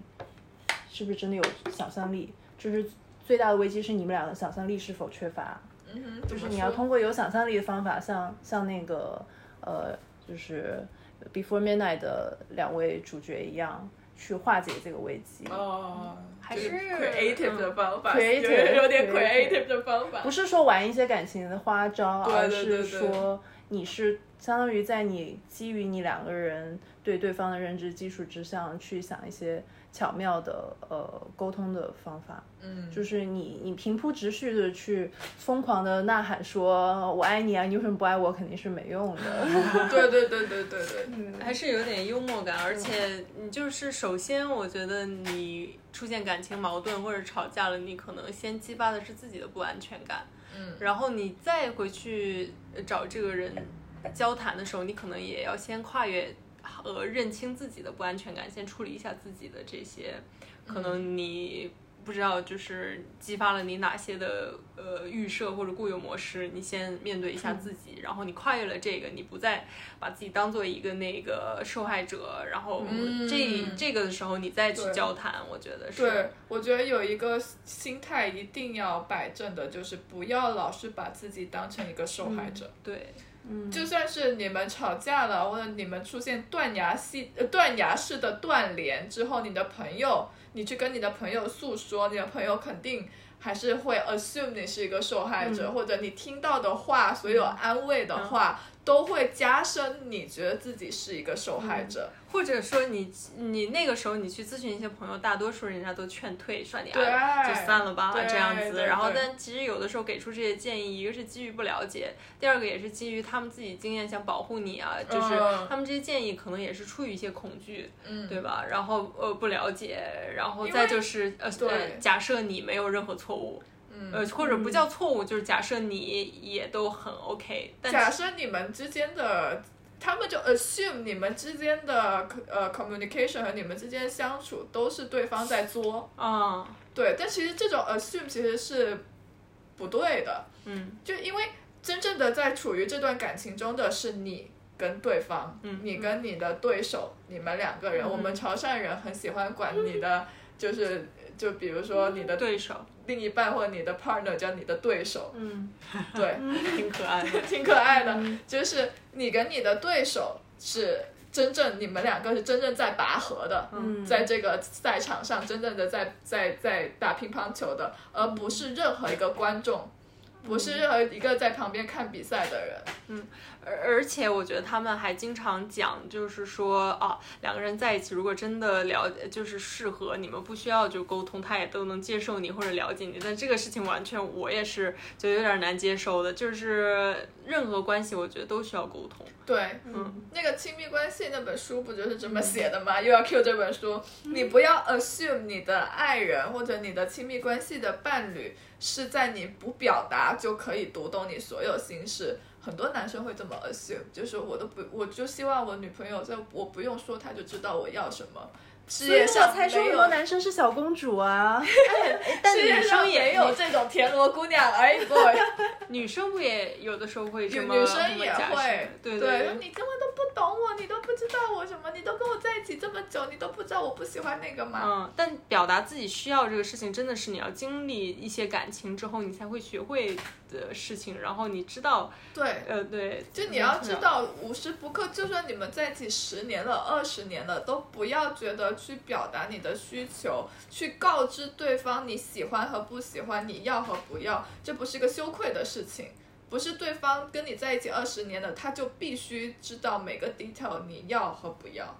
[0.89, 2.85] 是不是真的有想象力，就是
[3.31, 5.57] 最大的危机是你们俩的想象力是否缺乏。
[5.93, 9.25] 嗯哼，就是你要通过有想象力的方法，像像那个
[9.61, 10.85] 呃，就是
[11.33, 15.45] 《Before Midnight》的两位主角一样，去化解这个危机。
[15.49, 20.19] 哦，是还是 creative 的方法 creative，有有点 creative 的方法。
[20.23, 32.43] 不是说玩一些感情的花招，而是说你是相当于在你基于你两个人对对方的认知基础之上去想一些巧妙的呃沟通的方法。
[32.61, 38.31] 嗯，就是你你平铺直叙的去疯狂的呐喊说我爱你啊，你为什么不爱我？
[38.31, 39.21] 肯定是没用的。
[39.89, 50.25] 对对对对对对， 还是有点幽默感，而且你就是首先，我觉得你出现感情矛盾或者吵架了，你可能先激发的是自己的不安全感，
[50.55, 52.53] 嗯，然后你再回去
[52.85, 53.53] 找这个人
[54.13, 60.15] 交谈的时候，你可能也要先跨越和认清自己的不安全感，先处理一下自己的这些，
[60.65, 61.71] 可能你。
[62.03, 69.67] 不知道就是激发了你哪些的呃预设或者固有模式，你先面对一下自己，然后你跨越了这个，你不再
[69.99, 72.83] 把自己当做一个那个受害者，然后
[73.29, 76.01] 这这个的时候你再去交谈，我觉得是。
[76.01, 82.67] 对，我觉得有一个心态一定要摆正的，就是不要老是把自己当成一个受害者。
[82.83, 83.13] 对，
[83.49, 90.29] 嗯，就算是你们吵架了，或者你们出现断崖系呃断崖式的断联之后，你的朋友。
[90.53, 93.07] 你去跟你的朋友诉说，你的朋友肯定
[93.39, 102.09] 还是会 assume 你是一个受害者，或者你听到的话，所有安慰的话，都会加深你觉得自己是一个受害者。
[102.31, 107.01] 或者说你你那个时候你去咨询一些朋友，大多数人家都劝退，说你就
[107.53, 108.85] 散了吧这样子。
[108.85, 118.63] 然后，但其实有的时候给出这些建议，一个是基于不了解，第二个也是基于他们自己经验想保护你啊，就是他们这些建议可能也是出于一些恐惧，嗯对吧？
[118.69, 119.99] 然后呃不了解，
[120.33, 121.51] 然后再就是呃
[121.99, 123.61] 假设你没有任何错误，
[124.11, 127.91] 呃或者不叫错误，就是假设你也都很 OK 但。
[127.91, 129.61] 假设你们之间的。
[130.03, 138.97] 他们就 assume 你们之间的呃 communication 和你们之间相处都是对方在作，啊，对，但其实这种 assume 其实是
[139.77, 141.49] 不对的，嗯，就因为
[141.83, 150.25] 真正的在处于这段感情中的是你跟对方，嗯，你跟你的对手，你们两个人，我们潮汕人很喜欢管你的，
[150.57, 152.73] 就是就比如说你的对手。
[153.07, 155.69] 另一半或者你的 partner 叫你的对手，嗯，
[156.13, 156.35] 对，
[156.75, 160.99] 挺可爱的， 挺可爱的，就是你跟你的对手是
[161.31, 169.89] 真正你们两个是真正在拔河的，嗯，在这个赛场上真正的在在在打乒乓球的，而不是任何一个观众，
[170.43, 173.27] 不是任何一个在旁边看比赛的人，嗯。
[173.65, 183.19] 而而且我觉得他们还经常讲，就是说啊，两个人在一起，如果真的了解，就是适合，你们不需要就沟通，他也都能接受你或者了解你。
[183.23, 189.25] 但这个事情完全我也是就有点难接受的，就是任何关系，我觉得都需要沟通。
[189.45, 193.01] 对，嗯，那个亲密关系那本书不就是这么写的吗？
[193.01, 202.39] 又要 Q 这本书，你不要 assume 你的爱人或者你的亲密关系的伴侣是在你不表达就可以读懂你所有心事。
[202.61, 208.49] 很多男生会这么 assume，就是我都不，我就希望我女朋友在我不用说，她就知道我要什么。
[208.91, 211.63] 所以我才说很多男生是小公主啊，
[212.43, 215.07] 但女生也有这种田螺姑娘而已。
[215.87, 224.81] 女生不也有的时候会这么女生也会，对对，你根本都不懂我，你都不知道我什么，你都跟我在一起这么久，你都不知道我不喜欢那个吗？
[224.83, 230.17] 嗯，但表达自己需要这个事情，真的是你要经历一些感情之后，你才会学会
[230.49, 231.19] 的事情。
[231.21, 238.75] 然后你知道，对，呃，对，就你要知道，无时不刻，就算你们在一起十年了、二十年了，都不要觉得。
[238.81, 246.07] 去表达你的需求，去告知对方你喜欢和不喜欢，你要和不要，这不是一个羞愧的事情，
[246.49, 251.95] 不是对方跟你在一起二十年了，他就必须知道每个 detail 你要和不要。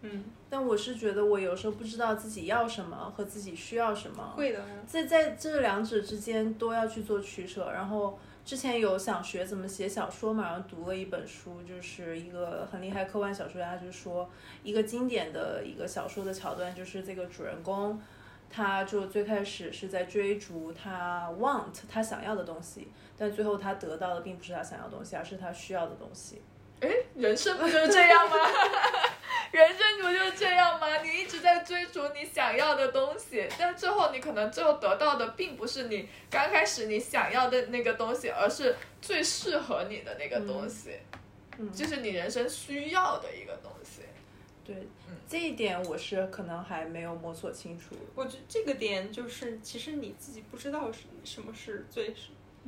[0.00, 8.18] 嗯，但我是觉得我有时候不知道自己要什么和自己需要什么，会的，在在这两者之间都要去做取舍，然后。
[8.46, 14.30] 之前有想学怎么写小说嘛，然后读了一本书，就是一个很厉害科幻小说家，就说
[14.62, 18.00] 一个经典的一个小说的桥段，就是这个主人公，
[18.48, 22.86] 他就最开始是在追逐他 want 他想要的东西，
[23.18, 26.40] 但最后他得到的并不是他想要的东西，而是他需要的东西。
[26.80, 28.36] 哎，人生不就是这样吗？
[29.52, 31.00] 人生不就是这样吗？
[31.02, 40.98] 你一直在追逐你想要的东西，但最后你可能最后得到的并不是你刚开始你想要的那个东西，而是最适合你的那个东西，
[41.58, 44.02] 嗯，就是你人生需要的一个东西。
[44.64, 44.74] 对，
[45.08, 47.94] 嗯这一点我是可能还没有摸索清楚。
[48.14, 52.12] 我觉得这个点就是，其实你自己不知道是什么是最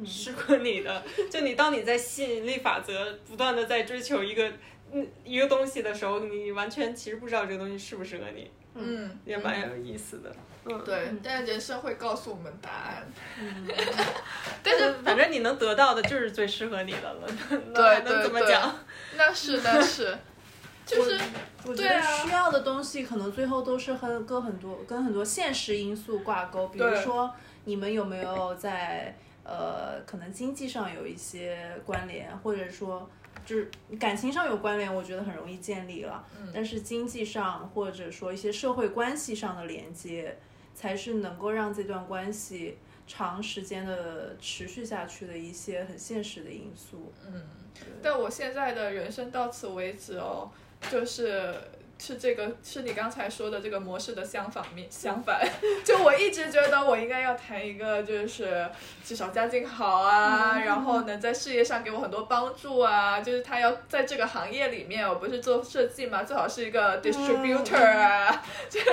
[0.06, 1.02] 适合你的。
[1.30, 4.50] 就你当你在吸引力法则不断的在追求一个
[4.92, 10.34] 嗯一个东西的时候，你完全其实不知道这个东西适不适合你，嗯，也蛮有意思的。
[10.64, 13.06] 嗯，对，但人生会告诉我们答案。
[14.62, 17.28] 但是反正你能得到的就是最适合你的了，
[17.72, 18.78] 那对还能怎么讲？
[19.16, 20.16] 那是那是，
[20.84, 21.18] 就是
[21.64, 22.16] 我觉得对啊。
[22.18, 27.32] 需要的东西可能最后都是和跟很多跟很多现实因素挂钩，比如说
[27.64, 29.16] 你们有没有在
[29.48, 33.08] 呃可能经济上有一些关联，或者说
[33.46, 36.22] 就是感情上有关联，我觉得很容易建立了。
[36.38, 40.36] 嗯但是经济上或者说一些社会关系上的连接，
[40.74, 47.10] 才是能够让这段关系长时间的持续下去的一些很现实的因素。
[47.26, 47.42] 嗯
[48.02, 50.50] 但我现在的人生到此为止哦，
[50.90, 51.54] 就是
[52.00, 55.40] 是这个是你刚才说的这个模式的相反面，相反，
[55.84, 58.68] 就我一直觉得我应该要谈一个就是
[59.04, 68.86] 至少家境好啊，然后能在事业上给我很多帮助啊，就是他要在这个行业里面，我不是做设计嘛，最好是一个 distributor 啊，就就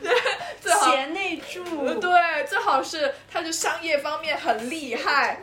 [0.60, 1.64] 最好贤内助，
[2.00, 5.42] 对，最好是他就商业方面很厉害，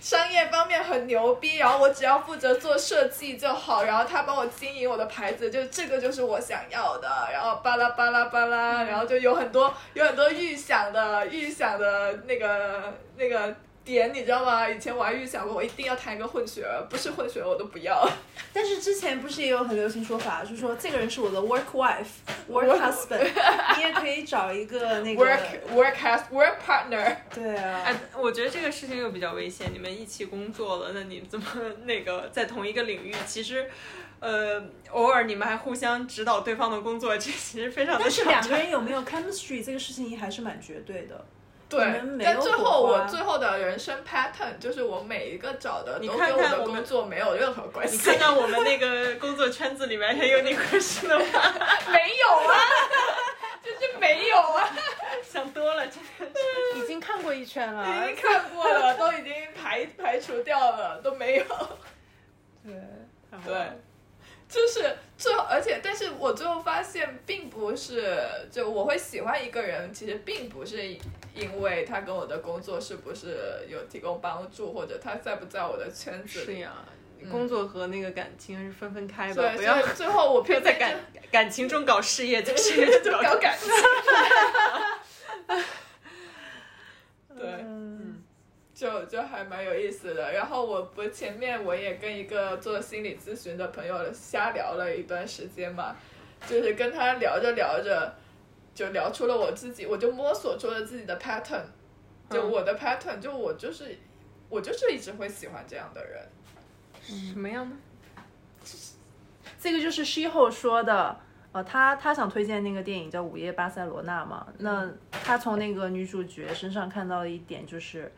[0.00, 13.54] 商业方面很牛逼，然后我只要负责做设计就好，然后他帮我经营我的牌子，就这个就是我想要的，然后巴拉巴拉巴拉，然后就有很多有很多预想的预想的那个那个。
[13.90, 14.68] 点你知道吗？
[14.68, 18.08] 以前我还预想过，我一定要谈一个混血儿，不是混血儿我都不要。
[18.52, 22.06] 但是之前不是也有很流行说法，就是说这个人是我的 work wife、
[22.50, 23.30] work husband，
[23.76, 25.40] 你也可以找一个那个 work
[25.74, 29.70] work has work partner，对啊，哎，我觉得这个事情又比较危险。
[29.72, 31.46] 你们一起工作了，那你怎么
[31.84, 33.14] 那个在同一个领域？
[33.26, 33.70] 其实，
[34.18, 41.24] 呃，偶尔你们还互相指导对方的工作，这其实非常的但是两个人有没有 chemistry 这个事情还是蛮绝对的。
[41.70, 48.02] 对但最后我最后的人生 pattern 就是我每一个找的你都跟我的看看我们工作没有任何关系你。
[48.02, 51.24] 看看我们那个工作圈子里面还有你合适的吗？
[51.92, 52.58] 没有啊，
[53.62, 54.68] 就是没有啊，
[55.22, 56.40] 想多了，真的
[56.74, 56.78] 是。
[56.82, 61.44] 已经看过一圈了，已经看过了，都已经排排除掉了，都没有。
[62.64, 62.74] 对，
[63.46, 63.72] 对，
[64.48, 68.18] 就是最后，而且，但是我最后发现，并不是
[68.50, 70.82] 就我会喜欢一个人，其实并不是
[71.34, 73.36] 因为他跟我的工作是不是
[73.68, 76.44] 有提供帮助，或者他在不在我的圈子里。
[76.46, 76.72] 是呀，
[77.30, 80.98] 工作和那个感情还是分分开吧，对，不要最后我偏在感
[81.30, 83.68] 感情中搞事业，在事业就中搞 感情。
[87.36, 88.22] 对，嗯，
[88.80, 90.32] 就就还蛮有意思的。
[90.32, 95.94] 然后我不前面我也跟一个做心理咨询的朋友瞎聊了一段时间嘛，
[96.46, 98.14] 就是跟他聊着聊着，
[98.74, 101.64] 就聊出了我自己，我就摸索出了自己的 pattern，
[102.30, 103.98] 就嗯我的 pattern，就我就是
[104.48, 106.26] 我就是一直会喜欢这样的人。
[107.02, 107.76] 什么样呢？
[109.60, 111.20] 这个就是 She 后说的。
[111.52, 114.46] 呃，他他想推荐那个电影叫《午夜巴塞罗那》嘛？
[114.58, 118.12] 那他从那个女主角身上看到的一点就是，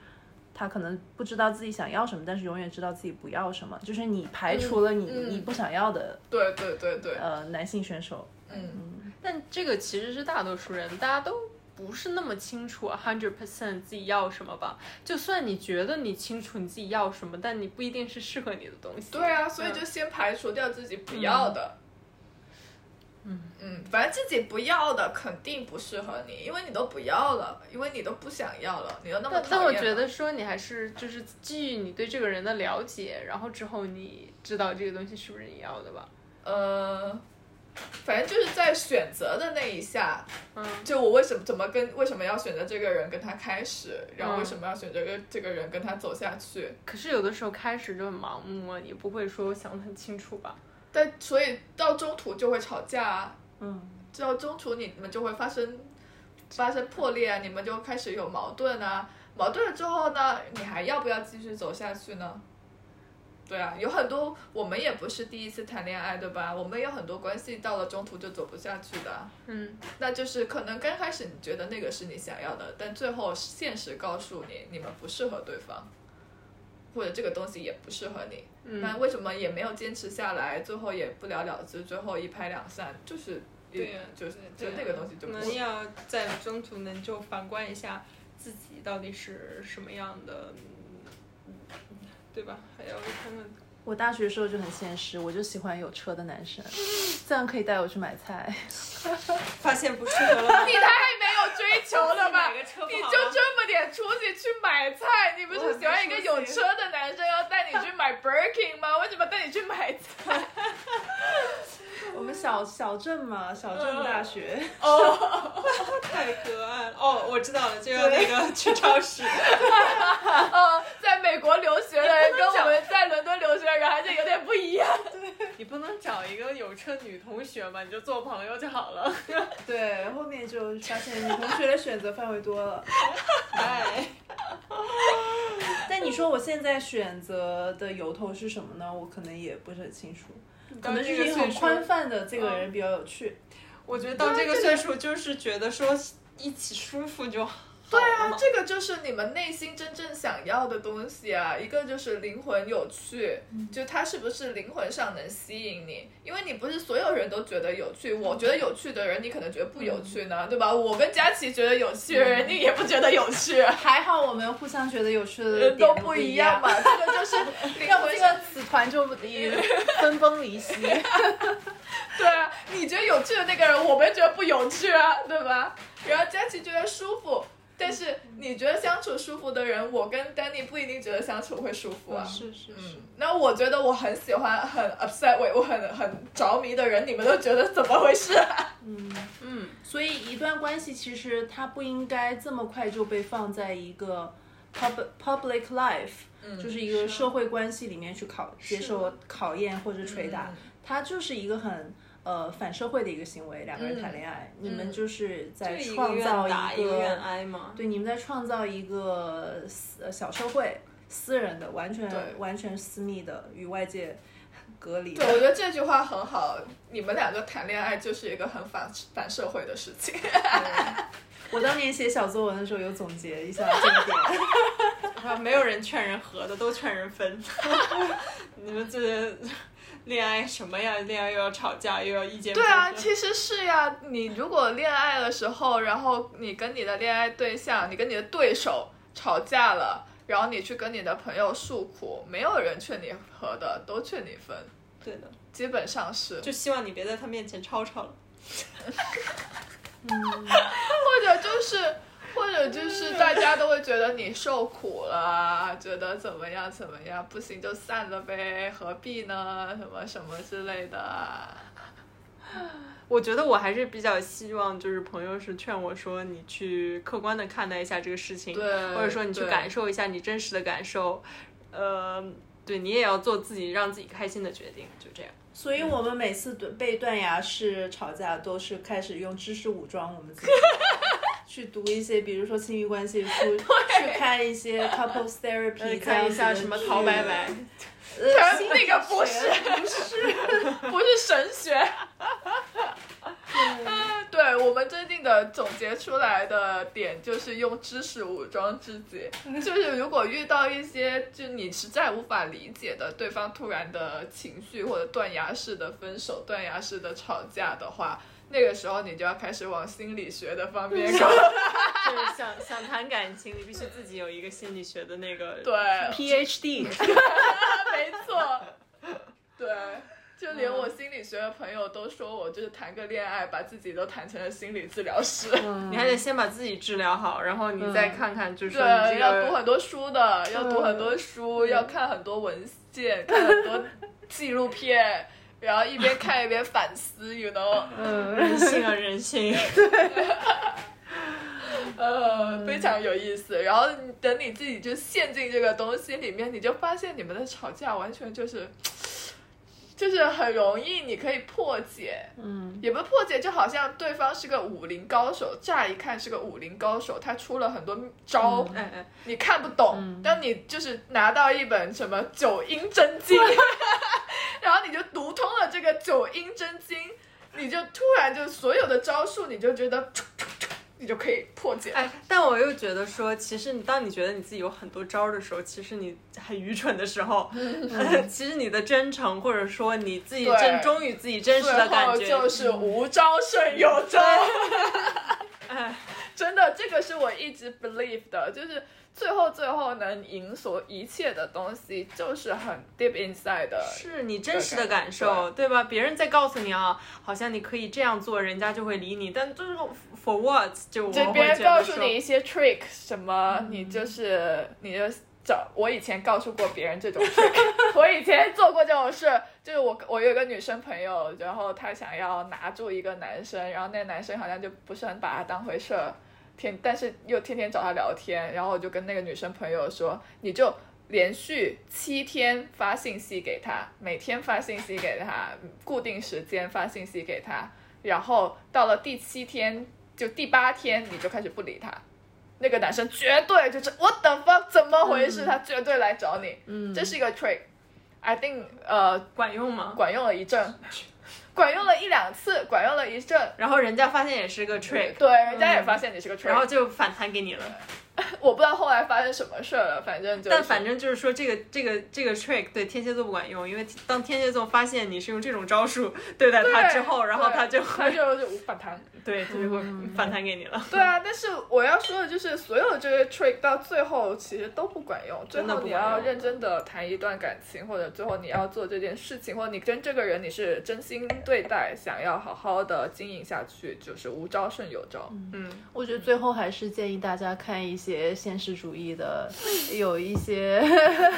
[0.55, 3.79] 她可能不知道自己想要什么，但是永远知道自己不要什么。
[3.83, 11.35] 就是你排除了你、你不想要的对对对对，呃男性选手，嗯，但这个其实是大多数人，大家都
[11.75, 14.79] 不是那么清楚 hundred percent 自己要什么吧。
[15.05, 19.11] 就算你觉得你清楚你自己要什么，但你不一定是适合你的东西。
[19.11, 21.77] 对啊，所以就先排除掉自己不要的。
[21.77, 21.82] 嗯
[23.25, 36.09] 嗯嗯，反正自己不要的肯定不适合你，因为你都不要了，因为你都不想要了，你又那么但但讨厌了我觉得说你还是就是基于你对这个人的了解，然后之后你知道这个东西是不是你要的吧。
[36.43, 37.17] 呃，
[37.75, 50.57] 反正就是在选择的那一下，嗯，就我为什么怎么跟为什么要选择这个人跟他开始，然后嗯为什么要选择这个这个人跟他走下去，可是有的时候开始就很盲目啊，也不会说想得很清楚吧。
[50.93, 53.81] 但所以到中途就会吵架啊，嗯，
[54.19, 55.79] 到中途你们就会发生
[56.51, 62.41] 发生破裂啊，你们就开始有矛盾啊，矛盾了之后呢，你还要不要继续走下去呢？
[63.49, 66.55] 对啊，有很多我们也不是第一次谈恋爱，对吧？
[66.55, 75.87] 我们有很多关系到了中途就走不下去的啊，嗯，那就是可能刚开始你觉得那个是你想要的，但最后现实告诉你你们不适合对方，
[76.95, 78.45] 或者这个东西也不适合你。
[78.65, 88.05] 嗯那为什么也没有坚持下来，最后也不了了之，最后一拍两散，就是对呀就是就那个东西就不能要在中途能就反观一下
[88.39, 90.53] 自己到底是什么样的，
[91.47, 91.55] 嗯
[92.35, 92.59] 对吧？
[92.79, 93.45] 还要看看。
[93.85, 96.65] 我大学时候就很现实，我就喜欢有车的男生，
[97.29, 98.55] 这样可以带我去买菜。
[99.61, 100.65] 发现不适合了？
[100.65, 102.53] 你太没有追求了吧？
[102.53, 108.99] 你就这么点出息去买菜，你不是喜欢一个有车的男生要带你去买 Birkin 吗？
[108.99, 110.47] 为什么带你去买菜？
[112.15, 114.63] 我们小小镇嘛，小镇大学。
[114.81, 115.63] 哦，
[116.03, 116.97] 太可爱了。
[116.99, 119.23] 哦，我知道了，就要那个去超市。
[119.25, 124.89] 呃， 在美国留学的人跟我们在伦敦留学的人还是有点不一样。
[125.13, 129.13] 对你不能找一个有车女同学嘛，你就做朋友就好了。
[129.67, 132.85] 对，后面就发现女同学的选择范围多了。
[133.53, 134.07] 哎，
[135.89, 138.93] 但你说我现在选择的由头是什么呢？
[138.93, 140.29] 我可能也不是很清楚，
[140.81, 143.37] 可能是一个很宽泛的这个人比较有趣。
[143.85, 145.89] 我觉得到这个岁数，就是觉得说
[146.39, 147.59] 一起舒服就好。
[147.93, 151.57] 对啊，这个就是你们内心真正想要的东西啊！
[151.57, 153.39] 一个就是灵魂有趣，
[153.71, 156.11] 就它是不是灵魂上能吸引你？
[156.25, 160.73] 因为你不是所有人都觉得有趣，我觉得有趣的人，你可能觉得不有趣呢，对吧？
[160.73, 166.69] 我跟佳琪觉得有趣的人，你也不觉得有趣， 还好我们互相觉得有趣的人都不一样嘛。
[166.81, 167.37] 这个就是
[167.79, 169.51] 灵要不这个此团就已
[170.01, 170.75] 分崩离析。
[172.17, 175.75] 对啊，你觉得有趣的那个人，我们觉得不有趣啊，对吧？
[176.07, 177.45] 然后佳琪觉得舒服，
[177.83, 182.25] 但是你觉得相处舒服的人，我跟丹尼不一定觉得相处会舒服啊。
[182.25, 182.73] 是是是。
[182.79, 188.77] 嗯，那我觉得我很喜欢、很 upset 我我很很着迷的人，你们都觉得怎么回事、啊？
[188.87, 194.33] 嗯，嗯，所以一段关系其实它不应该这么快就被放在一个
[194.73, 200.55] public public life，、就是一个社会关系里面去考接受考验或者捶打，
[200.85, 201.93] 它就是一个很。
[202.25, 207.73] 呃，反社会的一个行为，两个人谈恋爱，你们就是在就一个创造愿打一个个愿挨嘛。
[207.77, 209.63] 对，你们在创造一个
[210.01, 214.17] 呃小社会，私人的，完全对完全私密的，与外界
[214.79, 215.33] 隔离对，我。
[215.33, 216.59] 觉得这句话很好。
[216.93, 220.15] 你们两个谈恋爱就是一个很反反社会的事情。
[221.51, 225.27] 我当年写小作文的时候有总结一下这一点。
[225.27, 227.43] 啊，没有人劝人和的，都劝人分。
[228.57, 229.37] 你们这
[230.05, 230.99] 恋爱什么呀？
[231.01, 233.97] 恋爱又要吵架，又要意见对啊，其实是呀。
[234.09, 244.57] 你如果恋爱的时候，然后你跟你的恋爱对象，你跟你的对手吵架了，然后你去跟你的朋友诉苦，没有人劝你和的，都劝你分，
[245.05, 246.41] 对的，基本上是。
[246.41, 248.15] 就希望你别在他面前吵吵了。
[250.05, 251.95] 或者就是，
[252.35, 259.77] 或者就是大家都会觉得你受苦了啊，觉得怎么样怎么样，不行就散了呗，何必呢？
[259.79, 261.57] 什么什么之类的啊。
[263.09, 271.23] 我觉得我还是比较希望，就是朋友是劝我说，你去客观的看待一下这个事情，对或者说你去感受一下你真实的感受，
[271.71, 272.25] 呃，
[272.65, 275.31] 对你也要做自己让自己开心的决定，就这样。
[275.55, 280.53] 所以我们每次对被断崖式吵架，都是开始用知识武装我们自己，
[281.53, 283.29] 去读一些，比如说亲密关系书，
[284.01, 287.51] 去看一些 couples therapy，看一下什么陶白白，
[288.71, 289.51] 那个不是。
[289.51, 290.31] 不是，
[290.91, 291.75] 不是神学。
[293.85, 299.29] 啊对我们最近的总结出来的点就是用知识武装自己，
[299.61, 308.19] 就是如果遇到一些就你实在无法理解的对方突然的情绪或者断崖式的分手、断崖式的吵架的话，
[308.53, 311.29] 那个时候你就要开始往心理学的方面搞。
[312.13, 315.61] 就是想想谈感情，你必须自己有一个心理学的那个。
[315.65, 315.73] 对
[316.13, 316.85] ，PhD，
[317.93, 318.61] 没错，
[319.57, 319.69] 对。
[320.39, 325.49] 就连我心理学的朋友都说我就是谈个恋爱，把自己都谈成了心理治疗师。
[325.89, 333.85] 你还得先把自己治疗好，然后你再看看，就是说对，要读很多书的，要读很多书，要看很多文献，看很多
[334.29, 335.29] 纪录片，
[335.63, 339.57] 然后一边看一边反思，you know，嗯，人性啊，人性。
[341.97, 343.63] 呃，非常有意思。
[343.63, 343.87] 然后
[344.21, 348.69] 等你自己就陷进这个东西里面，你就发现你们的吵架完全就是。
[350.03, 357.97] 就是很容易，你可以破解，嗯，也不是破解，就好像对方是个武林高手，乍一看是个武林高手，他出了很多
[358.27, 358.91] 招，嗯。
[358.95, 363.39] 嗯，你看不懂，当你就是拿到一本什么《九阴真经
[364.61, 366.99] 》，然后你就读通了这个《九阴真经》，
[367.55, 370.13] 你就突然就所有的招数，你就觉得，
[371.03, 371.91] 你就可以破解。
[371.91, 377.91] 哎，但我又觉得说，其实你当你觉得你自己有很多招儿的时候，其实你很愚蠢的时候，嗯
[378.31, 384.21] 其实你的真诚或者说你自己对真忠于自己真实的感觉，就是无招胜有招。
[385.69, 385.95] 哎，
[386.35, 388.83] 真的，这个是我一直 believe 的，就是
[389.15, 393.85] 最后最后能赢所一切的东西，就是很 deep inside 的。
[393.97, 395.85] 是你真实的感受，对吧？
[395.85, 399.77] 别人在告诉你啊，好像你可以这样做，人家就会理你，但就是
[400.25, 405.09] for what 就我就别人告诉你一些 trick，什么、你就是你就
[405.45, 407.41] 找我以前告诉过别人这种事
[407.95, 409.27] 我以前做过这种事，
[409.63, 415.95] 就是我我有一个女生朋友，然后她想要拿住一个男生，然后那男生好像就不是很把她当回事，
[416.57, 420.73] 天但是又天天找她聊天，然后我就跟那个女生朋友说，你就。
[421.09, 425.51] 连续七天发信息给他，每天发信息给他，
[425.85, 427.71] 固定时间发信息给他，
[428.01, 429.85] 然后到了第七天，
[430.17, 431.93] 就第八天你就开始不理他，
[432.63, 435.45] 那个男生绝对就是 what the fuck 怎么回事？
[435.45, 439.93] 他绝对来找你，嗯，这是一个 trick，I think 呃管用吗？
[439.97, 440.75] 管用了一阵，
[441.55, 447.65] 管用了一两次，管用了一阵，然后人家发现也是个 trick，对，人家也发现你是个 trick，然后就反弹给你了。
[448.41, 459.01] 我不知道后来发生什么事儿了，反正就是，但反正就是说，这个这个这个 trick 对天蝎座不管用，因为当天蝎座发现你是用这种招数对待他之后，然后他就他就就反弹。
[459.25, 459.81] 对，他就会
[460.17, 460.85] 反弹给你了。
[460.91, 465.47] 对啊，但是我要说的就是，所有这些 trick 到最后其实都不管用。
[465.49, 475.33] 最真的后你不管用要认真的谈一段感情，或者最后你要做这件事情，或者你跟这个人你是真心对待，想要好好的经营下去，就是无招胜有招。
[475.53, 479.49] 嗯，我觉得最后还是建议大家看一些现实主义的，
[479.97, 480.83] 有一些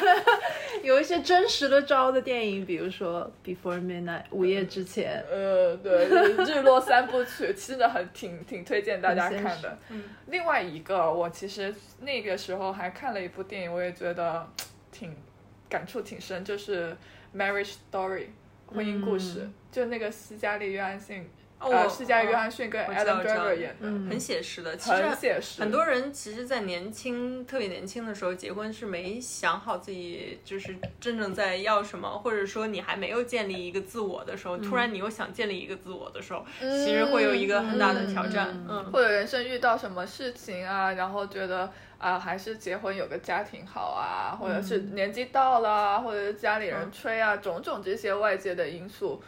[0.83, 5.23] 有一些真实的招的电影，比如说《Before Midnight》午夜之前。
[5.31, 6.07] 呃，对，
[6.47, 9.77] 日落三部曲真的很挺挺推荐大家看的。
[9.91, 14.49] 嗯，另外一个，我其实那个时候还看了一部电影，我也觉得
[14.91, 15.15] 挺
[15.69, 16.97] 感触挺深，就是
[17.39, 18.27] 《Marriage Story》
[18.75, 21.27] 婚姻故事，嗯就那个斯嘉丽·约翰逊，哦
[21.71, 25.61] 呃，斯嘉丽·约翰逊跟 Adam Driver 演的，嗯很写实的，其实很写实。
[25.61, 38.49] 很多人其实，在年轻特别年轻的时候结婚是没想好自己就是真正在要什么，或者说你还没有建立一个自我的时候，突然你又想建立一个自我的时候，其实会有一个很大的挑战。
[38.51, 49.23] 嗯嗯，或者人生遇到什么事情啊，然后觉得啊、还是结婚有个家庭好啊，或者是年纪到了啊，或者是家里人催啊，种种这些外界的因素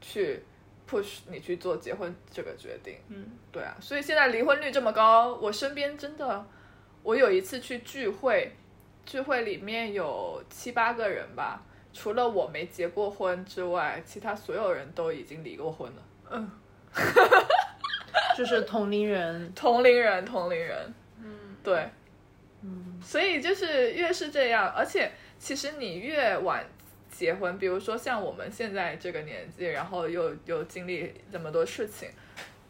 [0.00, 0.44] 去
[0.92, 2.96] push 你去做结婚这个决定。
[3.08, 6.44] 嗯，对啊，所以现在离婚率这么高，我身边真的，
[7.02, 8.52] 我有一次去聚会，
[9.06, 11.62] 聚会里面有七八个人吧，
[11.94, 16.02] 除了我没结过婚之外，其他所有人都已经离过婚了。
[16.30, 16.50] 嗯，
[18.36, 21.88] 就是同龄人，同龄人，同龄人，嗯，对，
[22.62, 26.64] 嗯，所以就是越是这样，而且其实你越晚
[27.12, 32.08] 结婚，比如说像我们现在这个年纪，然后又又经历这么多事情，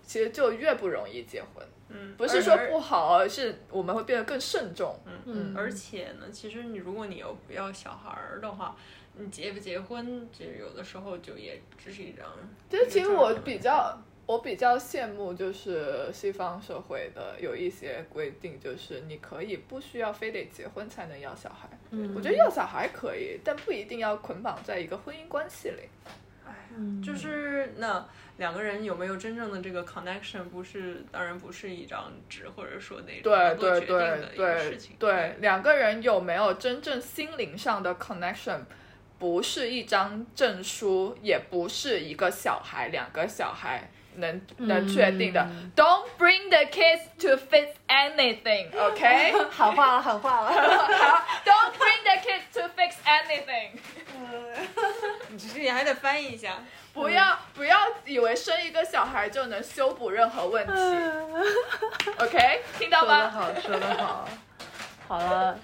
[0.04, 1.64] 其实就越不容易结婚。
[1.88, 4.98] 嗯，不是说不好，而是我们会变得更慎重。
[5.26, 8.74] 嗯而且呢，其实你如果你有要小孩儿的话，
[9.14, 12.26] 你结不结婚，其实有的时候就也只是一张。
[12.70, 21.68] 其实其实我比较，我比较羡慕就是西方社会的有一些规定，就是你可以不需要非得结婚才能要小孩。
[21.90, 25.82] 嗯我觉得要小孩可以，但不一定要捆绑在一个婚姻关系里。
[26.74, 28.02] 嗯就是那
[28.38, 34.96] 两个人有没有真正的这个 connection，不是当然不是一张纸，或者说那种对对决定的对一个对事情。
[34.98, 38.60] 对，两个人有没有真正心灵上的 connection，
[39.18, 45.40] 不是一张证书，也不是一个小孩，两个小孩能能确定的。
[45.50, 49.32] 嗯 Don't bring the kids to fix anything，OK？
[49.50, 50.52] 好话了，好话了。
[50.52, 53.78] 好，Don't bring the kids to fix anything。
[55.30, 56.58] 你这里还得翻译一下。
[56.92, 60.72] 不要不要以为生一个小孩就能修补任何问题
[62.18, 62.60] ，OK？
[62.78, 63.30] 听到吗？
[63.30, 64.28] 说得好，说得好。
[65.08, 65.58] 好了，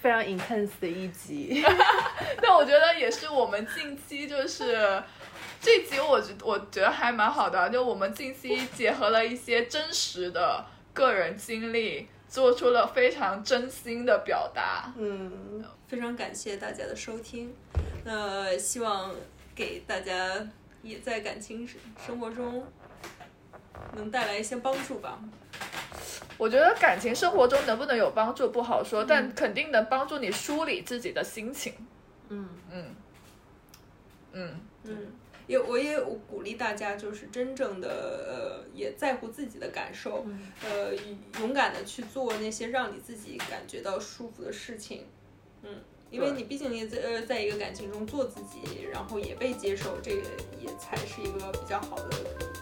[0.00, 1.62] 非常 intense 的一集。
[2.40, 5.02] 但我觉得也是我们近期就是
[5.62, 14.92] 这集我觉我觉得还蛮好的，就我们近期结合了一些真实的个人经历，做出了非常真心的表达。
[14.98, 17.54] 嗯，非常感谢大家的收听，
[18.04, 19.14] 那希望
[19.54, 20.44] 给大家
[20.82, 21.66] 也在感情
[22.04, 22.66] 生活中
[23.94, 25.16] 能带来一些帮助吧。
[26.36, 31.72] 我觉得感情生活中能不能有帮助不好说，但肯定能帮助你梳理自己的心情。
[32.30, 32.84] 嗯嗯
[34.32, 35.12] 嗯，嗯，
[35.46, 37.88] 也我也鼓励大家，就是真正的
[38.28, 40.26] 呃，也在乎自己的感受，
[40.64, 40.94] 呃，
[41.40, 45.06] 勇敢的去做那些让你自己感觉到舒服的事情。
[45.62, 45.70] 嗯，
[46.10, 50.22] 因为你毕竟也在呃，在一个感情中做自己，然后也被接受，这个
[50.60, 52.08] 也才是一个比较好的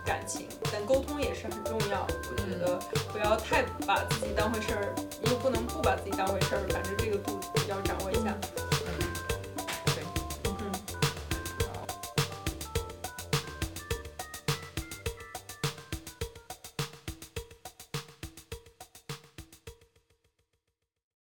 [0.06, 2.06] 感感情，但沟通也是很重要。
[2.06, 2.78] 我觉得
[3.10, 7.89] 不要太把自己当回事儿，又不能不把自己当回事儿，反正这个度要掌握一下。